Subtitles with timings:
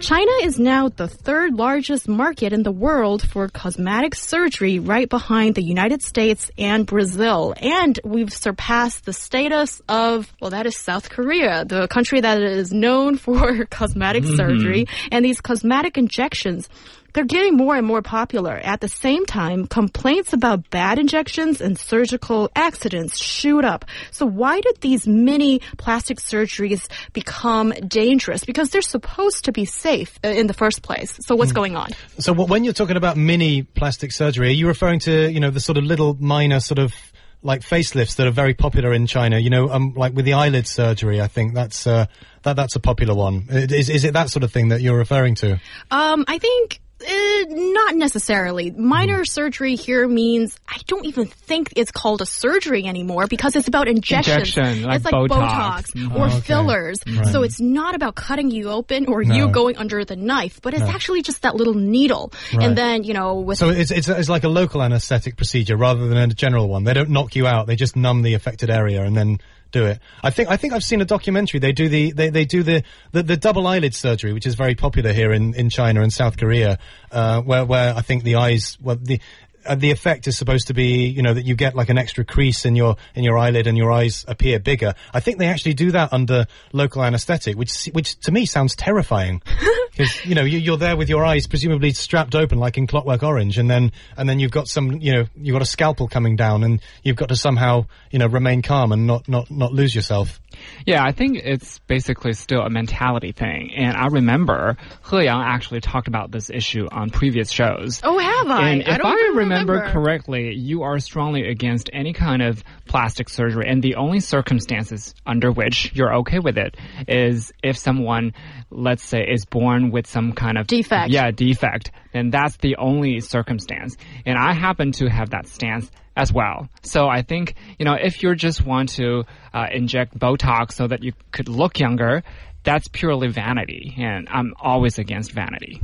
[0.00, 5.56] China is now the third largest market in the world for cosmetic surgery, right behind
[5.56, 7.52] the United States and Brazil.
[7.56, 12.72] And we've surpassed the status of, well, that is South Korea, the country that is
[12.72, 14.36] known for cosmetic mm-hmm.
[14.36, 14.86] surgery.
[15.10, 16.68] And these cosmetic injections
[17.18, 18.54] they're getting more and more popular.
[18.54, 23.84] At the same time, complaints about bad injections and surgical accidents shoot up.
[24.12, 28.44] So why did these mini plastic surgeries become dangerous?
[28.44, 31.18] Because they're supposed to be safe uh, in the first place.
[31.26, 31.88] So what's going on?
[32.20, 35.58] So when you're talking about mini plastic surgery, are you referring to, you know, the
[35.58, 36.94] sort of little minor sort of
[37.42, 39.40] like facelifts that are very popular in China?
[39.40, 42.06] You know, um, like with the eyelid surgery, I think that's, uh,
[42.44, 43.48] that, that's a popular one.
[43.50, 45.60] Is, is it that sort of thing that you're referring to?
[45.90, 48.70] Um, I think uh, not necessarily.
[48.70, 53.68] Minor surgery here means I don't even think it's called a surgery anymore because it's
[53.68, 54.56] about injections.
[54.56, 55.92] Injection, like it's like Botox.
[55.92, 56.40] Botox, or Oh, okay.
[56.40, 56.98] fillers.
[57.06, 57.26] Right.
[57.26, 60.82] So it's not about cutting you open or you going under the knife, but it's
[60.82, 60.88] No.
[60.90, 62.32] actually just that little needle.
[62.52, 62.66] Right.
[62.66, 66.08] And then, you know, with So it's, it's, it's like a local anesthetic procedure rather
[66.08, 66.84] than a general one.
[66.84, 67.66] They don't knock you out.
[67.66, 69.38] They just numb the affected area and then
[69.70, 70.00] do it.
[70.22, 71.60] I think, I think I've seen a documentary.
[71.60, 74.74] They do the, they, they do the, the, the double eyelid surgery, which is very
[74.74, 76.78] popular here in, in China and South Korea,
[77.12, 79.20] uh, where, where I think the eyes, well, the,
[79.66, 82.24] uh, the effect is supposed to be, you know, that you get like an extra
[82.24, 84.94] crease in your in your eyelid and your eyes appear bigger.
[85.12, 89.42] I think they actually do that under local anesthetic, which which to me sounds terrifying.
[89.98, 93.24] Because you know you, you're there with your eyes presumably strapped open like in Clockwork
[93.24, 96.36] Orange, and then and then you've got some you know you've got a scalpel coming
[96.36, 99.94] down, and you've got to somehow you know remain calm and not not not lose
[99.94, 100.40] yourself.
[100.86, 103.72] Yeah, I think it's basically still a mentality thing.
[103.76, 104.76] And I remember
[105.10, 108.00] He Yang actually talked about this issue on previous shows.
[108.02, 108.70] Oh, have I?
[108.70, 109.92] And I if don't I remember, remember.
[109.92, 115.50] correctly, you are strongly against any kind of plastic surgery, and the only circumstances under
[115.50, 118.32] which you're okay with it is if someone,
[118.70, 121.10] let's say, is born with some kind of Defect.
[121.10, 121.90] Yeah, defect.
[122.12, 123.96] Then that's the only circumstance.
[124.26, 126.68] And I happen to have that stance as well.
[126.82, 131.02] So I think you know if you just want to uh, inject Botox so that
[131.02, 132.22] you could look younger.
[132.64, 135.80] That's purely vanity, and I'm always against vanity.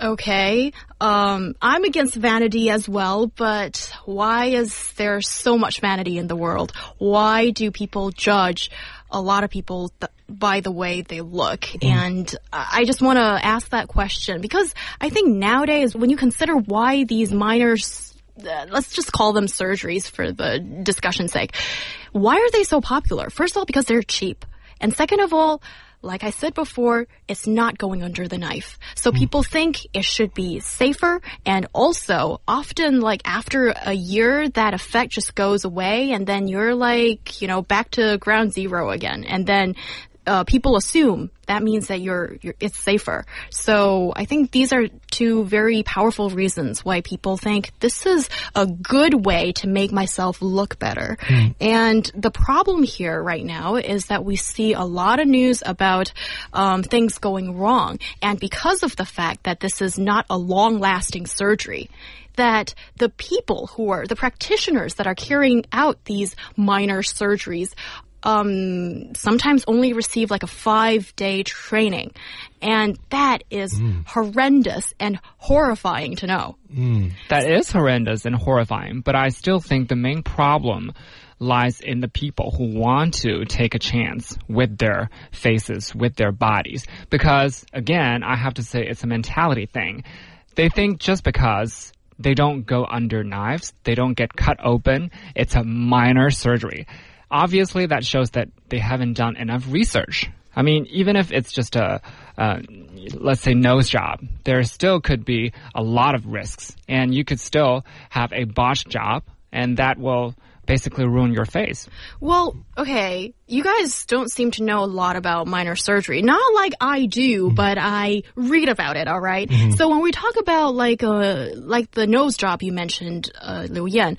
[0.00, 0.72] Okay.
[1.00, 6.36] Um, I'm against vanity as well, but why is there so much vanity in the
[6.36, 6.72] world?
[6.98, 8.70] Why do people judge
[9.10, 11.66] a lot of people th- by the way they look?
[11.84, 16.54] And I just want to ask that question because I think nowadays when you consider
[16.56, 21.54] why these minors uh, let's just call them surgeries for the discussion's sake.
[22.12, 23.30] Why are they so popular?
[23.30, 24.46] First of all, because they're cheap.
[24.80, 25.62] And second of all,
[26.02, 28.78] like I said before, it's not going under the knife.
[28.94, 29.18] So hmm.
[29.18, 35.12] people think it should be safer and also often like after a year that effect
[35.12, 39.24] just goes away and then you're like, you know, back to ground zero again.
[39.24, 39.76] And then
[40.26, 43.24] uh, people assume that means that you're, you're it's safer.
[43.50, 48.66] So I think these are two very powerful reasons why people think this is a
[48.66, 51.18] good way to make myself look better.
[51.60, 56.12] And the problem here right now is that we see a lot of news about
[56.52, 61.26] um, things going wrong, and because of the fact that this is not a long-lasting
[61.26, 61.90] surgery
[62.36, 67.74] that the people who are the practitioners that are carrying out these minor surgeries
[68.22, 72.12] um, sometimes only receive like a five day training.
[72.62, 76.56] And that is horrendous and horrifying to know.
[77.28, 80.92] That is horrendous and horrifying, but I still think the main problem
[81.38, 86.32] lies in the people who want to take a chance with their faces, with their
[86.32, 86.86] bodies.
[87.08, 90.04] Because, again, I have to say it's a mentality thing.
[90.54, 95.54] They think just because they don't go under knives, they don't get cut open, it's
[95.54, 96.86] a minor surgery.
[97.30, 100.30] Obviously, that shows that they haven't done enough research.
[100.54, 102.00] I mean, even if it's just a,
[102.36, 102.60] uh,
[103.14, 106.74] let's say, nose job, there still could be a lot of risks.
[106.88, 109.22] And you could still have a botched job,
[109.52, 110.34] and that will
[110.66, 111.88] basically ruin your face.
[112.20, 116.22] Well, okay, you guys don't seem to know a lot about minor surgery.
[116.22, 119.50] Not like I do, but I read about it, all right?
[119.76, 123.86] So when we talk about like uh like the nose job you mentioned, uh, Liu
[123.86, 124.16] Yan,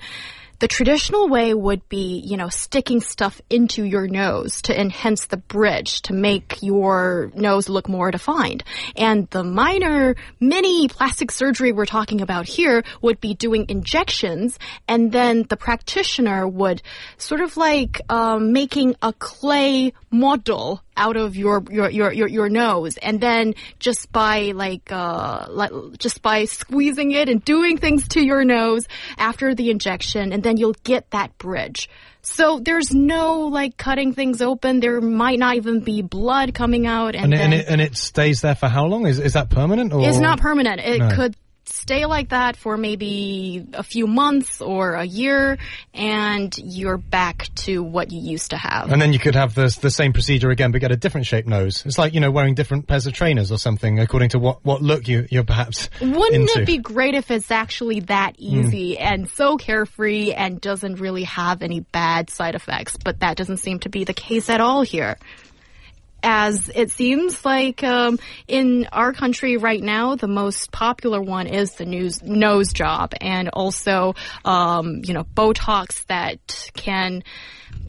[0.62, 5.36] the traditional way would be, you know, sticking stuff into your nose to enhance the
[5.36, 8.62] bridge to make your nose look more defined.
[8.94, 14.56] And the minor mini plastic surgery we're talking about here would be doing injections
[14.86, 16.80] and then the practitioner would
[17.16, 22.48] sort of like um, making a clay model out of your your your your, your
[22.48, 28.08] nose and then just by like uh like just by squeezing it and doing things
[28.08, 28.86] to your nose
[29.18, 31.88] after the injection and then you'll get that bridge
[32.22, 37.14] so there's no like cutting things open there might not even be blood coming out
[37.14, 39.06] and, And, it, then and, it, and it stays there for how long?
[39.06, 39.92] Is is that permanent?
[39.92, 41.10] Or it's not permanent it No.
[41.10, 41.36] could
[41.72, 45.56] stay like that for maybe a few months or a year
[45.94, 49.76] and you're back to what you used to have And then you could have the
[49.80, 51.84] the same procedure again, but get a different shaped nose.
[51.86, 54.82] It's like you know wearing different pairs of trainers or something, according to what what
[54.82, 56.62] look you you're perhaps Wouldn't into.
[56.62, 58.44] it be great if it's actually that hmm.
[58.44, 62.96] easy and so carefree and doesn't really have any bad side effects?
[63.02, 65.16] But that doesn't seem to be the case at all here.
[66.34, 68.18] As it seems like um,
[68.48, 73.50] in our country right now, the most popular one is the news, nose job, and
[73.50, 77.22] also um, you know Botox that can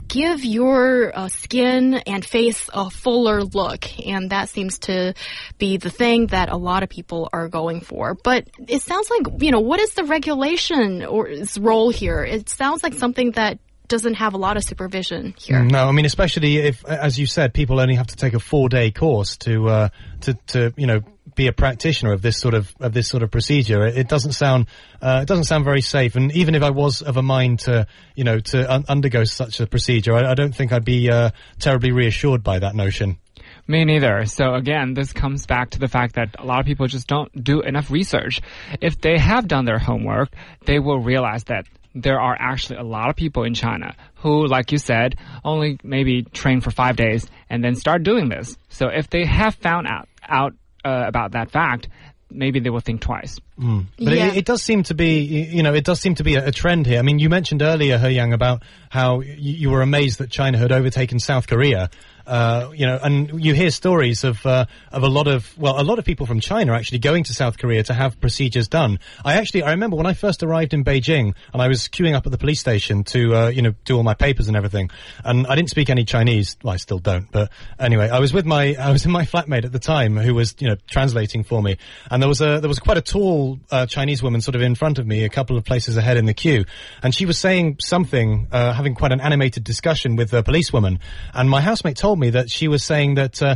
[0.10, 3.86] give your uh, skin and face a fuller look.
[4.06, 5.14] And that seems to
[5.58, 8.14] be the thing that a lot of people are going for.
[8.14, 12.26] But it sounds like you know what is the regulation or its role here?
[12.26, 13.60] It sounds like something that
[13.94, 17.54] doesn't have a lot of supervision here No, I mean especially if, as you said,
[17.54, 19.90] people only have to take a four day course to uh,
[20.22, 21.02] to to you know
[21.36, 23.86] be a practitioner of this sort of of this sort of procedure.
[23.86, 24.66] It, it doesn't sound
[25.00, 26.16] uh, it doesn't sound very safe.
[26.16, 27.86] And even if I was of a mind to
[28.16, 31.30] you know to un- undergo such a procedure, I, I don't think I'd be uh,
[31.60, 33.20] terribly reassured by that notion.
[33.68, 34.26] Me neither.
[34.26, 37.32] So again, this comes back to the fact that a lot of people just don't
[37.44, 38.42] do enough research.
[38.82, 40.30] If they have done their homework,
[40.66, 44.72] they will realize that there are actually a lot of people in China who, like
[44.72, 48.58] you said, only maybe train for five days and then start doing this.
[48.70, 50.54] So if they have found out, out
[50.84, 51.88] uh, about that fact,
[52.32, 53.40] maybe they will think twice.
[53.58, 54.30] But Yeah.
[54.30, 56.52] it, it does seem to be, you know, it does seem to be a, a
[56.52, 56.98] trend here.
[56.98, 60.58] I mean, you mentioned earlier, He Yang, about how y- you were amazed that China
[60.58, 61.92] had overtaken South Korea.
[62.26, 65.84] Uh, you know, and you hear stories of uh, of a lot of well, a
[65.84, 69.00] lot of people from China actually going to South Korea to have procedures done.
[69.26, 72.26] I actually I remember when I first arrived in Beijing and I was queuing up
[72.26, 74.90] at the police station to uh, you know do all my papers and everything,
[75.26, 76.56] and I didn't speak any Chinese.
[76.64, 79.66] Well, I still don't, but anyway, I was with my I was in my flatmate
[79.66, 81.78] at the time who was you know translating for me,
[82.10, 84.76] and there was a there was quite a tall uh, Chinese woman sort of in
[84.76, 86.64] front of me, a couple of places ahead in the queue,
[87.02, 91.00] and she was saying something, uh, having quite an animated discussion with a policewoman,
[91.34, 93.42] and my housemate told me that she was saying that.
[93.42, 93.56] Uh,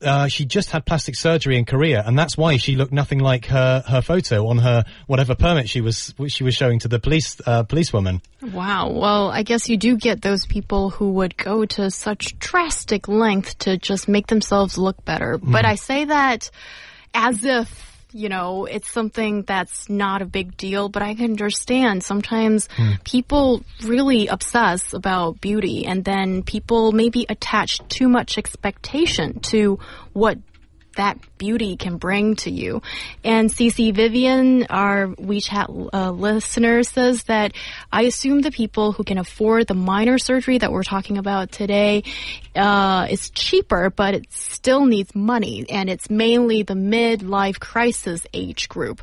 [0.00, 3.46] uh, she just had plastic surgery in Korea, and that's why she looked nothing like
[3.46, 7.40] her, her photo on her whatever permit she was she was showing to the police
[7.46, 8.22] uh, policewoman.
[8.52, 13.08] wow well i guess you do get those people who would go to such drastic
[13.08, 16.48] length to just make themselves look better but i say that
[17.12, 22.02] as if you know, it's something that's not a big deal, but I can understand.
[22.02, 22.92] Sometimes hmm.
[23.04, 29.78] people really obsess about beauty and then people maybe attach too much expectation to
[30.12, 30.38] what
[30.98, 32.82] that beauty can bring to you.
[33.24, 37.52] And CC Vivian, our WeChat uh, listener, says that
[37.90, 42.02] I assume the people who can afford the minor surgery that we're talking about today
[42.54, 48.68] uh, is cheaper, but it still needs money, and it's mainly the midlife crisis age
[48.68, 49.00] group.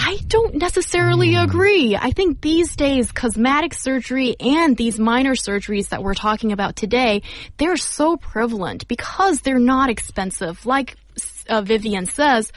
[0.00, 1.96] I don't necessarily agree.
[1.96, 7.22] I think these days, cosmetic surgery and these minor surgeries that we're talking about today,
[7.56, 10.96] they're so prevalent because they're not expensive, like
[11.48, 12.52] uh, Vivian says.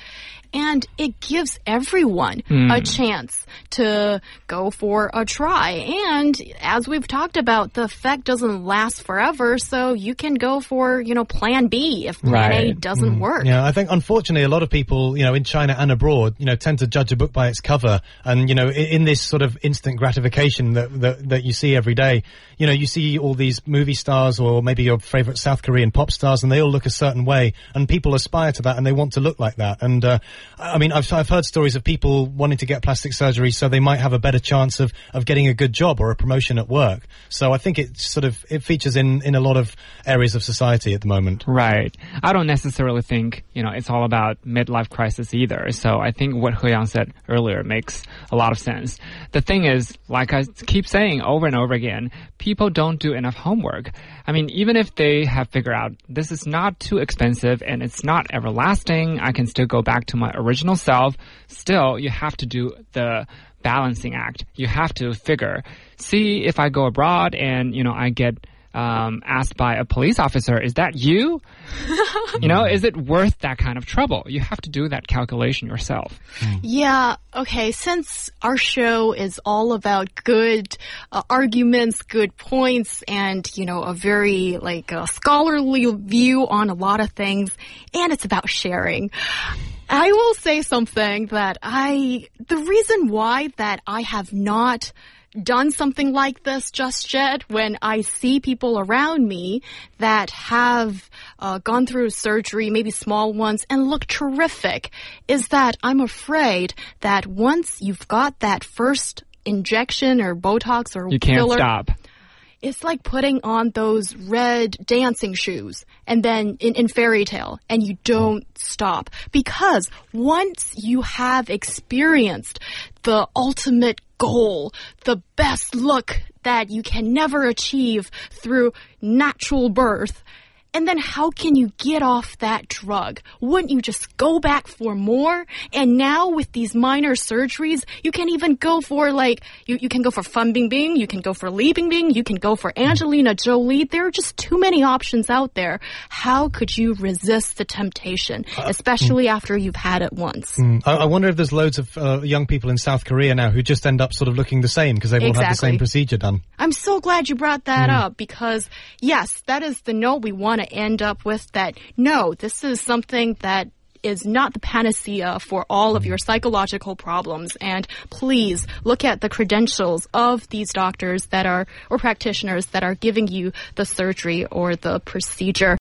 [0.53, 5.71] And it gives everyone a chance to go for a try.
[6.15, 10.99] And as we've talked about, the effect doesn't last forever, so you can go for,
[10.99, 13.45] you know, plan B if plan A doesn't work.
[13.45, 16.45] Yeah, I think unfortunately a lot of people, you know, in China and abroad, you
[16.45, 19.21] know, tend to judge a book by its cover, and you know, in, in this
[19.21, 22.23] sort of instant gratification that, that that you see every day,
[22.57, 26.11] you know, you see all these movie stars or maybe your favorite South Korean pop
[26.11, 28.91] stars, and they all look a certain way, and people aspire to that, and they
[28.91, 29.81] want to look like that.
[29.81, 30.19] And uh,
[30.57, 33.79] I mean, I've I've heard stories of people wanting to get plastic surgery so they
[33.79, 36.69] might have a better chance of of getting a good job or a promotion at
[36.69, 37.07] work.
[37.29, 40.43] So I think it sort of it features in in a lot of areas of
[40.43, 41.43] society at the moment.
[41.47, 41.95] Right.
[42.23, 45.71] I don't necessarily think, you know, it's all about midlife crisis either.
[45.71, 48.97] So I think what He Yang said earlier makes a lot of sense.
[49.31, 53.35] The thing is, like I keep saying over and over again, people don't do enough
[53.35, 53.91] homework.
[54.25, 58.03] I mean, even if they have figured out this is not too expensive and it's
[58.03, 61.15] not everlasting, I can still go back to my original self,
[61.47, 63.27] still you have to do the
[63.63, 64.45] balancing act.
[64.55, 65.63] You have to figure,
[65.97, 68.37] see if I go abroad and, you know, I get
[68.73, 71.41] um, asked by a police officer, "Is that you?"
[72.41, 74.23] you know, is it worth that kind of trouble?
[74.27, 76.17] You have to do that calculation yourself.
[76.61, 80.75] Yeah, okay, since our show is all about good
[81.11, 86.73] uh, arguments, good points, and, you know, a very, like, a scholarly view on a
[86.73, 87.51] lot of things,
[87.93, 89.11] and it's about sharing.
[89.91, 94.93] I will say something that I, the reason why that I have not
[95.43, 99.61] done something like this just yet when I see people around me
[99.97, 104.91] that have uh, gone through surgery, maybe small ones, and look terrific,
[105.27, 111.19] is that I'm afraid that once you've got that first injection or Botox or You
[111.19, 111.91] can't filler, stop.
[112.61, 117.81] It's like putting on those red dancing shoes and then in, in fairy tale and
[117.81, 119.09] you don't stop.
[119.31, 122.59] Because once you have experienced
[123.03, 124.73] the ultimate goal,
[125.05, 130.23] the best look that you can never achieve through natural birth,
[130.73, 133.19] and then how can you get off that drug?
[133.41, 135.45] Wouldn't you just go back for more?
[135.73, 140.01] And now with these minor surgeries, you can even go for like, you, you can
[140.01, 143.35] go for Fan Bingbing, you can go for Li Bingbing, you can go for Angelina
[143.35, 143.83] Jolie.
[143.83, 145.81] There are just too many options out there.
[146.07, 150.57] How could you resist the temptation, especially after you've had it once?
[150.57, 150.83] Mm.
[150.85, 153.61] I, I wonder if there's loads of uh, young people in South Korea now who
[153.61, 156.17] just end up sort of looking the same because they've all had the same procedure
[156.17, 156.43] done.
[156.57, 158.69] I'm so glad you brought that up because
[159.01, 160.31] yes, that is the note we
[160.63, 163.69] to end up with that no, this is something that
[164.03, 169.29] is not the panacea for all of your psychological problems and please look at the
[169.29, 174.75] credentials of these doctors that are or practitioners that are giving you the surgery or
[174.75, 175.69] the procedure.